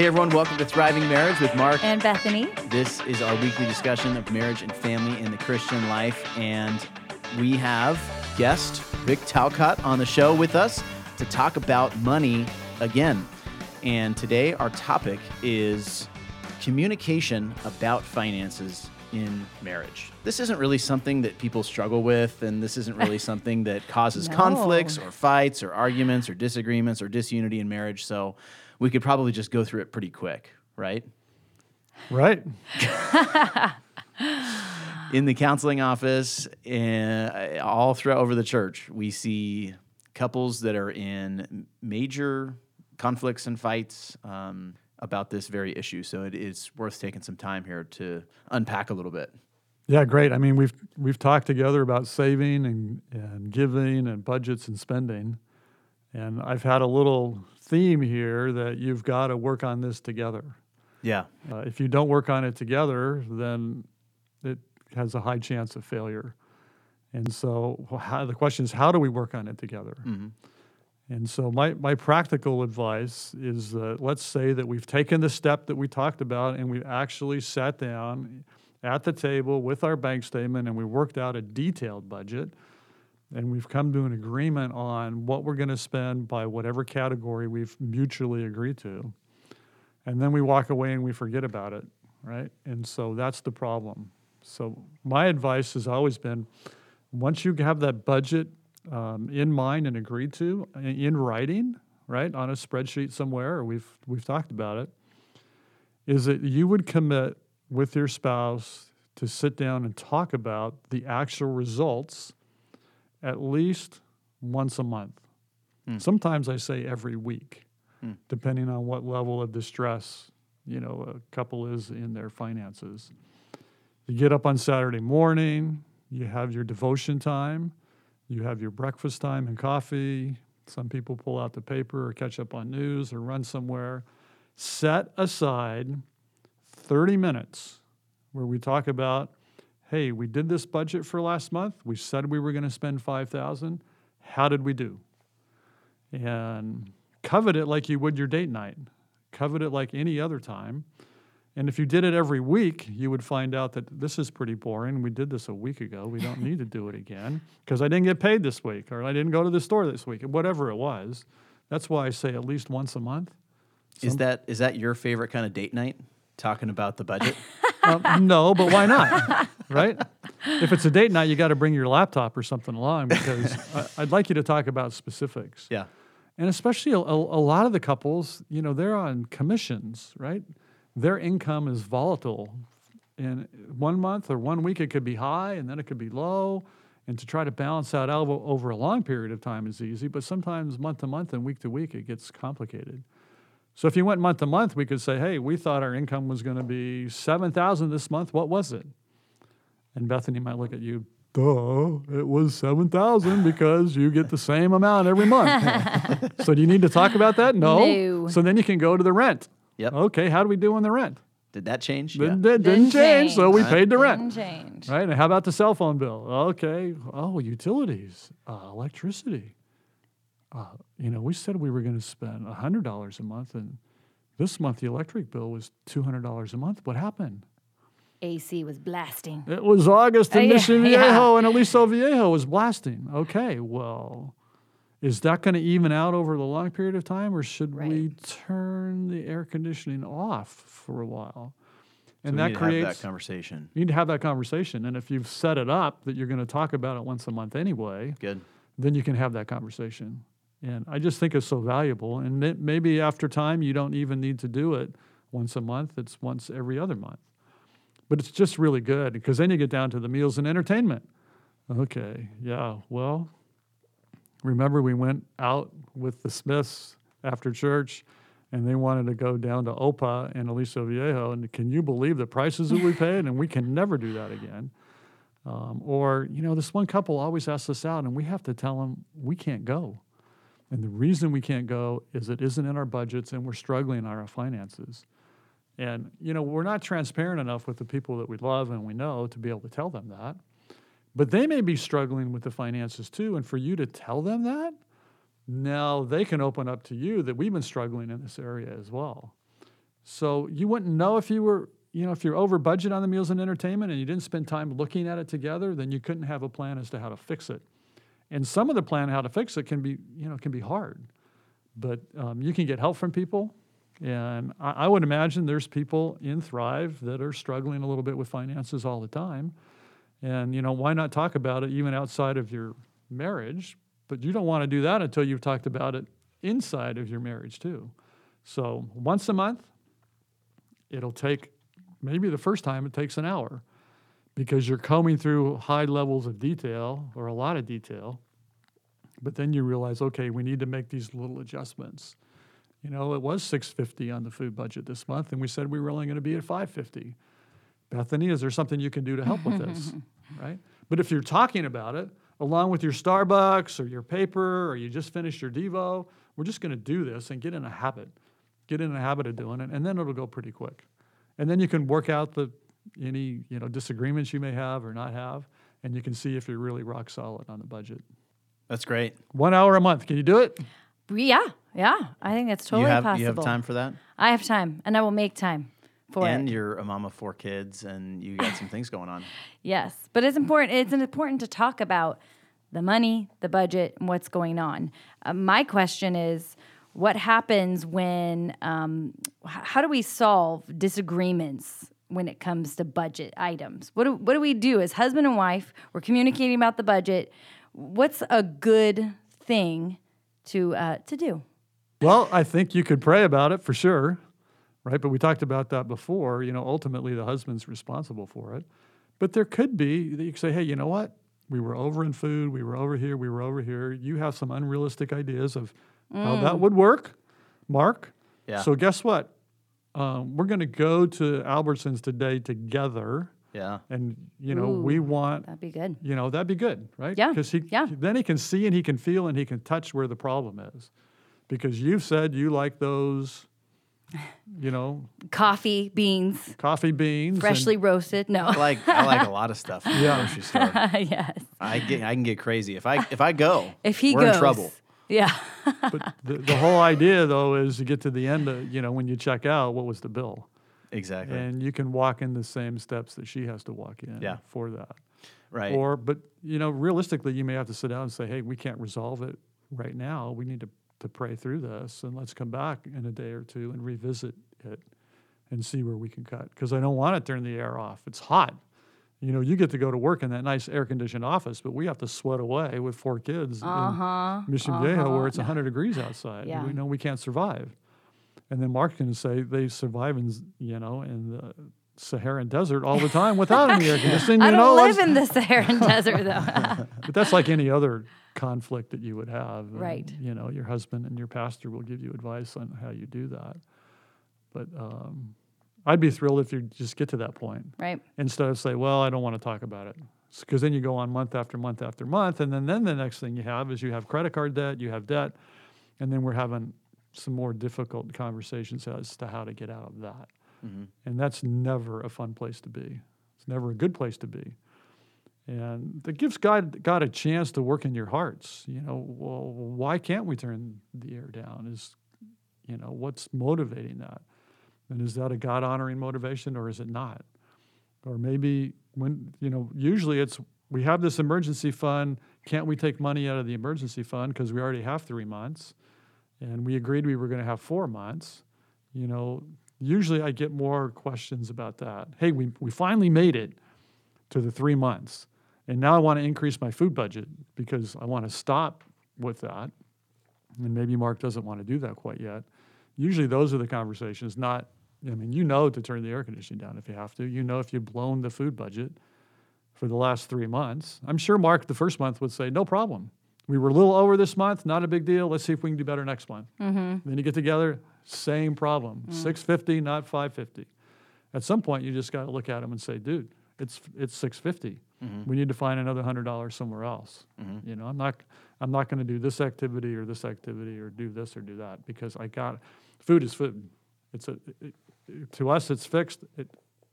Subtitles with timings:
[0.00, 1.84] Hey everyone, welcome to Thriving Marriage with Mark.
[1.84, 2.48] And Bethany.
[2.70, 6.26] This is our weekly discussion of marriage and family in the Christian life.
[6.38, 6.88] And
[7.38, 8.00] we have
[8.38, 10.82] guest Vic Talcott on the show with us
[11.18, 12.46] to talk about money
[12.80, 13.28] again.
[13.82, 16.08] And today our topic is
[16.62, 20.12] communication about finances in marriage.
[20.24, 24.28] This isn't really something that people struggle with, and this isn't really something that causes
[24.28, 24.36] No.
[24.36, 28.04] conflicts or fights or arguments or disagreements or disunity in marriage.
[28.04, 28.36] So
[28.78, 31.04] we could probably just go through it pretty quick, right?
[32.10, 32.42] Right.
[35.12, 39.74] in the counseling office and all throughout over the church we see
[40.14, 42.54] couples that are in major
[42.96, 47.64] conflicts and fights um, about this very issue so it is worth taking some time
[47.64, 49.30] here to unpack a little bit
[49.90, 50.30] Yeah, great.
[50.32, 55.38] I mean, we've we've talked together about saving and, and giving and budgets and spending.
[56.14, 60.44] And I've had a little theme here that you've got to work on this together.
[61.02, 63.82] yeah Uh, if you don't work on it together, then
[64.44, 64.58] it
[64.94, 66.34] has a high chance of failure.
[67.12, 67.50] And so
[68.00, 69.96] how, the question is, how do we work on it together?
[71.10, 75.66] And so my, my practical advice is that let's say that we've taken the step
[75.66, 78.44] that we talked about and we've actually sat down
[78.84, 82.50] at the table with our bank statement and we worked out a detailed budget
[83.34, 87.48] and we've come to an agreement on what we're going to spend by whatever category
[87.48, 89.12] we've mutually agreed to.
[90.06, 91.84] And then we walk away and we forget about it,
[92.22, 92.50] right?
[92.64, 94.12] And so that's the problem.
[94.42, 96.46] So my advice has always been
[97.12, 98.46] once you have that budget
[98.90, 103.96] um, in mind and agreed to in writing, right, on a spreadsheet somewhere, or we've
[104.06, 104.88] we've talked about it,
[106.06, 107.36] is that you would commit
[107.70, 112.32] with your spouse to sit down and talk about the actual results
[113.22, 114.00] at least
[114.40, 115.20] once a month.
[115.98, 117.66] Sometimes I say every week,
[118.28, 120.30] depending on what level of distress
[120.66, 123.10] you know a couple is in their finances.
[124.06, 127.72] You get up on Saturday morning, you have your devotion time,
[128.30, 130.36] you have your breakfast time and coffee.
[130.66, 134.04] Some people pull out the paper or catch up on news or run somewhere.
[134.54, 136.00] Set aside
[136.70, 137.80] 30 minutes
[138.30, 139.32] where we talk about,
[139.90, 141.74] hey, we did this budget for last month.
[141.84, 143.82] We said we were going to spend 5,000.
[144.20, 145.00] How did we do?
[146.12, 146.92] And
[147.24, 148.76] covet it like you would your date night.
[149.32, 150.84] Covet it like any other time.
[151.56, 154.54] And if you did it every week, you would find out that this is pretty
[154.54, 155.02] boring.
[155.02, 156.06] We did this a week ago.
[156.06, 159.02] We don't need to do it again because I didn't get paid this week or
[159.02, 161.24] I didn't go to the store this week, whatever it was.
[161.68, 163.32] That's why I say at least once a month.
[164.02, 165.96] is that is that your favorite kind of date night
[166.36, 167.36] talking about the budget
[167.82, 169.48] Um, no, but why not?
[169.70, 169.98] right?
[170.44, 173.56] If it's a date night, you got to bring your laptop or something along because
[173.74, 175.66] I, I'd like you to talk about specifics.
[175.70, 175.84] yeah
[176.36, 180.42] And especially a, a, a lot of the couples, you know, they're on commissions, right?
[181.00, 182.48] Their income is volatile.
[183.16, 186.08] And one month or one week, it could be high and then it could be
[186.08, 186.64] low.
[187.06, 190.06] And to try to balance that out over a long period of time is easy,
[190.06, 193.02] but sometimes month to month and week to week, it gets complicated.
[193.74, 196.28] So if you went month to month, we could say, hey, we thought our income
[196.28, 198.32] was going to be 7,000 this month.
[198.32, 198.86] What was it?
[199.94, 204.72] And Bethany might look at you, duh, it was 7,000 because you get the same
[204.72, 206.32] amount every month.
[206.44, 207.54] so do you need to talk about that?
[207.54, 207.78] No.
[207.84, 208.28] No.
[208.28, 209.48] So then you can go to the rent.
[209.80, 209.92] Yep.
[209.94, 211.18] Okay, how do we do on the rent?
[211.52, 212.52] did that change Didn't, yeah.
[212.58, 213.70] didn't, didn't change, so we Right.
[213.72, 214.20] paid the rent.
[214.34, 214.62] Didn't rent.
[214.84, 214.88] change.
[214.88, 215.02] Right?
[215.08, 216.24] And how about the cell phone bill?
[216.52, 216.94] Okay.
[217.12, 219.56] Oh, utilities, uh, electricity.
[220.52, 220.66] Uh,
[220.98, 223.78] you know, we said we were going to spend $100 a month, and
[224.38, 226.82] this month the electric bill was $200 a month.
[226.84, 227.46] What happened?
[228.22, 229.42] AC was blasting.
[229.48, 231.02] It was August in Uh, yeah, Mission yeah.
[231.10, 233.08] Viejo, and Aliso Viejo was blasting.
[233.12, 234.36] Okay, well,
[235.02, 238.10] is that going to even out over the long period of time, or should we
[238.22, 241.54] turn the air conditioning off for a while?
[242.22, 244.20] And So we that need to have creates that conversation you need to have that
[244.20, 244.84] conversation.
[244.84, 247.30] And if you've set it up that you're going to talk about it once a
[247.30, 248.40] month anyway, good
[248.78, 250.24] then you can have that conversation.
[250.62, 252.18] And I just think it's so valuable.
[252.18, 254.94] And may- maybe after time, you don't even need to do it
[255.32, 257.20] once a month, it's once every other month.
[258.08, 261.08] But it's just really good because then you get down to the meals and entertainment.
[261.70, 263.28] Okay, yeah, well,
[264.44, 268.04] remember we went out with the Smiths after church
[268.52, 271.32] and they wanted to go down to Opa and Aliso Viejo.
[271.32, 273.26] And can you believe the prices that we paid?
[273.26, 274.70] And we can never do that again.
[275.46, 278.52] Um, or, you know, this one couple always asks us out, and we have to
[278.52, 280.00] tell them we can't go.
[280.70, 284.00] And the reason we can't go is it isn't in our budgets and we're struggling
[284.00, 285.06] in our finances.
[285.78, 288.94] And, you know, we're not transparent enough with the people that we love and we
[288.94, 290.36] know to be able to tell them that.
[291.14, 293.36] But they may be struggling with the finances too.
[293.36, 294.72] And for you to tell them that,
[295.48, 298.90] now they can open up to you that we've been struggling in this area as
[298.90, 299.34] well.
[300.04, 303.08] So you wouldn't know if you were, you know, if you're over budget on the
[303.08, 306.22] meals and entertainment and you didn't spend time looking at it together, then you couldn't
[306.22, 307.60] have a plan as to how to fix it.
[308.30, 310.60] And some of the plan how to fix it can be, you know, can be
[310.60, 311.02] hard,
[311.76, 313.52] but um, you can get help from people.
[314.02, 318.16] And I, I would imagine there's people in Thrive that are struggling a little bit
[318.16, 319.52] with finances all the time.
[320.22, 322.74] And you know, why not talk about it even outside of your
[323.08, 323.76] marriage?
[324.08, 326.06] But you don't want to do that until you've talked about it
[326.42, 327.90] inside of your marriage too.
[328.44, 329.66] So once a month,
[330.90, 331.52] it'll take
[332.02, 333.62] maybe the first time it takes an hour
[334.34, 338.20] because you're combing through high levels of detail or a lot of detail.
[339.22, 342.16] But then you realize, okay, we need to make these little adjustments.
[342.82, 345.78] You know, it was 650 on the food budget this month, and we said we
[345.78, 347.14] were only going to be at 550.
[347.90, 349.92] Bethany, is there something you can do to help with this?
[350.40, 350.58] right?
[350.88, 352.08] But if you're talking about it,
[352.38, 356.06] along with your Starbucks or your paper, or you just finished your Devo,
[356.36, 358.08] we're just going to do this and get in a habit.
[358.66, 360.86] Get in a habit of doing it, and then it'll go pretty quick.
[361.38, 362.50] And then you can work out the
[363.02, 365.48] any you know disagreements you may have or not have,
[365.82, 368.02] and you can see if you're really rock solid on the budget.
[368.68, 369.14] That's great.
[369.32, 370.58] One hour a month, can you do it?
[371.12, 371.44] Yeah,
[371.74, 371.98] yeah.
[372.22, 373.20] I think that's totally you have possible.
[373.20, 375.72] you have time for that, I have time, and I will make time
[376.12, 376.52] for and it.
[376.52, 379.24] you're a mom of four kids, and you got some things going on.
[379.62, 380.72] Yes, but it's important.
[380.72, 382.18] It's important to talk about
[382.72, 384.90] the money, the budget, and what's going on.
[385.22, 386.56] Uh, my question is,
[386.94, 388.56] what happens when?
[388.62, 389.12] Um,
[389.46, 393.90] h- how do we solve disagreements when it comes to budget items?
[393.94, 395.72] What do, what do we do as husband and wife?
[395.92, 397.32] We're communicating about the budget.
[397.72, 399.12] What's a good
[399.44, 399.98] thing
[400.46, 401.42] to uh, to do?
[402.00, 404.18] Well, I think you could pray about it for sure,
[404.84, 405.00] right?
[405.00, 406.42] But we talked about that before.
[406.42, 408.64] You know, ultimately the husband's responsible for it.
[409.18, 411.16] But there could be that you could say, hey, you know what?
[411.48, 413.92] We were over in food, we were over here, we were over here.
[413.92, 415.72] You have some unrealistic ideas of
[416.14, 417.12] how that would work,
[417.68, 418.12] Mark.
[418.46, 418.62] Yeah.
[418.62, 419.34] So guess what?
[419.96, 423.80] Um, we're going to go to Albertsons today together, Yeah.
[423.90, 425.96] and you know we want That'd be good.
[426.00, 427.86] you know that'd be good right Yeah, because he yeah.
[427.90, 430.60] then he can see and he can feel and he can touch where the problem
[430.74, 430.92] is
[431.48, 433.46] because you've said you like those
[434.60, 438.28] you know Coffee, beans, coffee beans and- freshly roasted.
[438.28, 438.46] No.
[438.46, 440.16] I like I like a lot of stuff Yeah.
[440.18, 440.70] grocery store.
[441.00, 441.38] yes.
[441.60, 443.72] I get I can get crazy if I if I go.
[443.84, 444.72] If he we're goes, in trouble.
[445.08, 445.30] Yeah.
[445.64, 448.92] but the, the whole idea though is to get to the end of you know
[448.92, 450.46] when you check out what was the bill
[450.92, 451.36] Exactly.
[451.38, 454.38] and you can walk in the same steps that she has to walk in Yeah.
[454.48, 454.94] for that
[455.50, 455.72] right.
[455.74, 458.56] or but you know realistically you may have to sit down and say hey we
[458.56, 459.38] can't resolve it
[459.72, 460.68] right now we need to,
[461.00, 464.34] to pray through this and let's come back in a day or two and revisit
[464.64, 464.80] it
[465.50, 466.48] and see where we can cut.
[466.50, 468.00] Because i don't want to turn the air off.
[468.06, 468.54] It's hot.
[469.20, 471.72] You know you get to go to work in that nice air conditioned office but
[471.74, 474.40] we have to sweat away with four kids Uh-huh.
[474.46, 476.46] in mission viejo where it's 100 degrees outside.
[476.46, 476.64] Yeah.
[476.64, 477.76] we know we can't survive.
[478.50, 481.54] And then mark can say they survive in you know in the
[481.98, 485.12] saharan desert all the time without any air conditioning I you don't know live in
[485.12, 486.86] the Saharan desert though.
[487.04, 489.66] but that's like any other conflict that you would have.
[489.66, 490.12] and, Right.
[490.20, 493.26] You know, your husband and your pastor will give you advice on how you do
[493.28, 493.56] that.
[494.52, 495.34] But um,
[495.86, 498.00] I'd be thrilled if you just get to that point right.
[498.18, 499.96] instead of say, well, I don't want to talk about it.
[500.40, 502.40] Because then you go on month after month after month.
[502.40, 504.90] And then, then the next thing you have is you have credit card debt, you
[504.90, 505.32] have debt.
[505.98, 506.72] And then we're having
[507.12, 510.28] some more difficult conversations as to how to get out of that.
[510.64, 510.86] Mhm.
[511.06, 513.00] And that's never a fun place to be.
[513.36, 514.54] It's never a good place to be.
[515.50, 518.64] And that gives God, God a chance to work in your hearts.
[518.68, 521.68] You know, well, why can't we turn the air down?
[521.72, 521.96] Is,
[522.68, 524.22] you know, what's motivating that?
[524.88, 527.22] And is that a God honoring motivation or is it not?
[528.06, 530.38] Or maybe when, you know, usually it's
[530.70, 532.20] we have this emergency fund.
[532.46, 535.74] Can't we take money out of the emergency fund because we already have three months?
[536.40, 538.44] And we agreed we were going to have four months.
[538.94, 539.42] You know,
[539.80, 542.06] usually I get more questions about that.
[542.18, 543.54] Hey, we, we finally made it
[544.30, 545.26] to the three months.
[545.70, 548.82] And now I want to increase my food budget because I want to stop
[549.20, 549.70] with that.
[550.58, 552.42] And maybe Mark doesn't want to do that quite yet.
[552.96, 554.66] Usually those are the conversations, not,
[555.06, 557.24] I mean, you know to turn the air conditioning down if you have to.
[557.24, 558.90] You know if you've blown the food budget
[559.72, 561.00] for the last three months.
[561.06, 563.12] I'm sure Mark the first month would say, no problem.
[563.46, 565.28] We were a little over this month, not a big deal.
[565.28, 566.48] Let's see if we can do better next month.
[566.60, 567.08] Mm-hmm.
[567.08, 569.04] Then you get together, same problem.
[569.08, 569.14] Mm.
[569.14, 570.66] 650, not 550.
[571.32, 573.28] At some point, you just got to look at them and say, dude,
[573.60, 574.80] it's it's 650.
[575.26, 577.24] We need to find another hundred dollars somewhere else.
[577.64, 578.16] You know, I'm not
[578.60, 581.56] I'm not going to do this activity or this activity or do this or do
[581.56, 582.58] that because I got
[582.98, 583.68] food is food.
[584.12, 584.74] It's a it,
[585.08, 586.20] it- to us it's fixed.
[586.36, 586.50] It,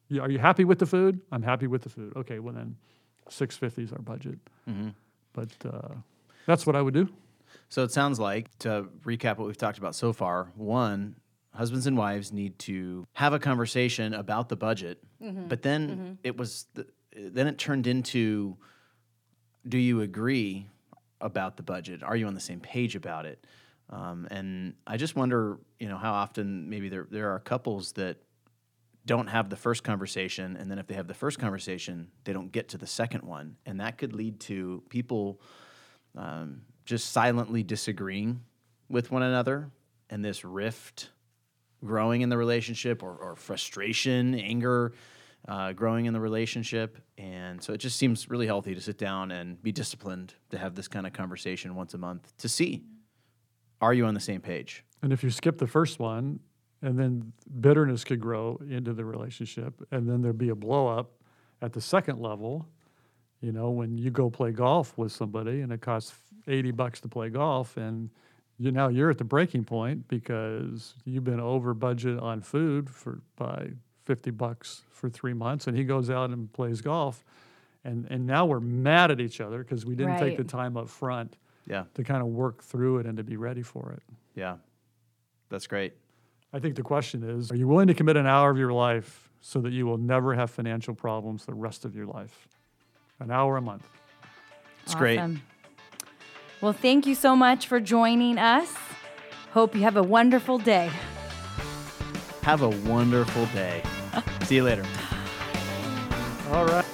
[0.07, 1.19] you- are you happy with the food?
[1.31, 2.13] I'm happy with the food.
[2.15, 2.77] Okay, well then,
[3.29, 4.39] 650 is our budget.
[4.69, 4.89] Mm-hmm.
[5.33, 5.95] But uh,
[6.45, 7.09] that's what I would do.
[7.69, 10.51] So it sounds like to recap what we've talked about so far.
[10.55, 11.15] One,
[11.53, 15.03] husbands and wives need to have a conversation about the budget.
[15.19, 16.85] But then it was the,
[17.17, 18.57] then it turned into
[19.67, 20.69] do you agree
[21.19, 22.03] about the budget?
[22.03, 23.45] Are you on the same page about it?
[23.89, 28.17] Um, and I just wonder, you know, how often maybe there there are couples that
[29.05, 32.51] don't have the first conversation, and then if they have the first conversation, they don't
[32.51, 35.39] get to the second one, and that could lead to people
[36.17, 38.41] um, just silently disagreeing
[38.89, 39.71] with one another,
[40.09, 41.09] and this rift
[41.85, 44.91] growing in the relationship, or, or frustration, anger
[45.47, 49.31] uh, growing in the relationship, and so it just seems really healthy to sit down
[49.31, 52.83] and be disciplined to have this kind of conversation once a month to see
[53.81, 54.83] are you on the same page.
[55.01, 56.39] And if you skip the first one,
[56.81, 61.11] and then bitterness could grow into the relationship, and then there'd be a blow up
[61.61, 62.67] at the second level.
[63.41, 66.13] You know, when you go play golf with somebody and it costs
[66.47, 68.09] 80 bucks to play golf, and
[68.57, 73.21] you now you're at the breaking point because you've been over budget on food for
[73.35, 73.69] by
[74.07, 77.23] 50 bucks for three months, and he goes out and plays golf.
[77.83, 80.87] And, and now we're mad at each other because we didn't take the time up
[80.89, 81.35] front
[81.67, 84.01] Yeah, to kind of work through it and to be ready for it.
[84.33, 84.55] yeah,
[85.49, 85.93] that's great.
[86.53, 89.29] I think the question is Are you willing to commit an hour of your life
[89.41, 92.47] so that you will never have financial problems the rest of your life?
[93.19, 93.87] An hour a month.
[94.83, 95.19] It's great.
[96.61, 98.73] Well, thank you so much for joining us.
[99.51, 100.89] Hope you have a wonderful day.
[102.43, 103.83] Have a wonderful day.
[104.43, 104.83] See you later.
[106.51, 106.86] All right.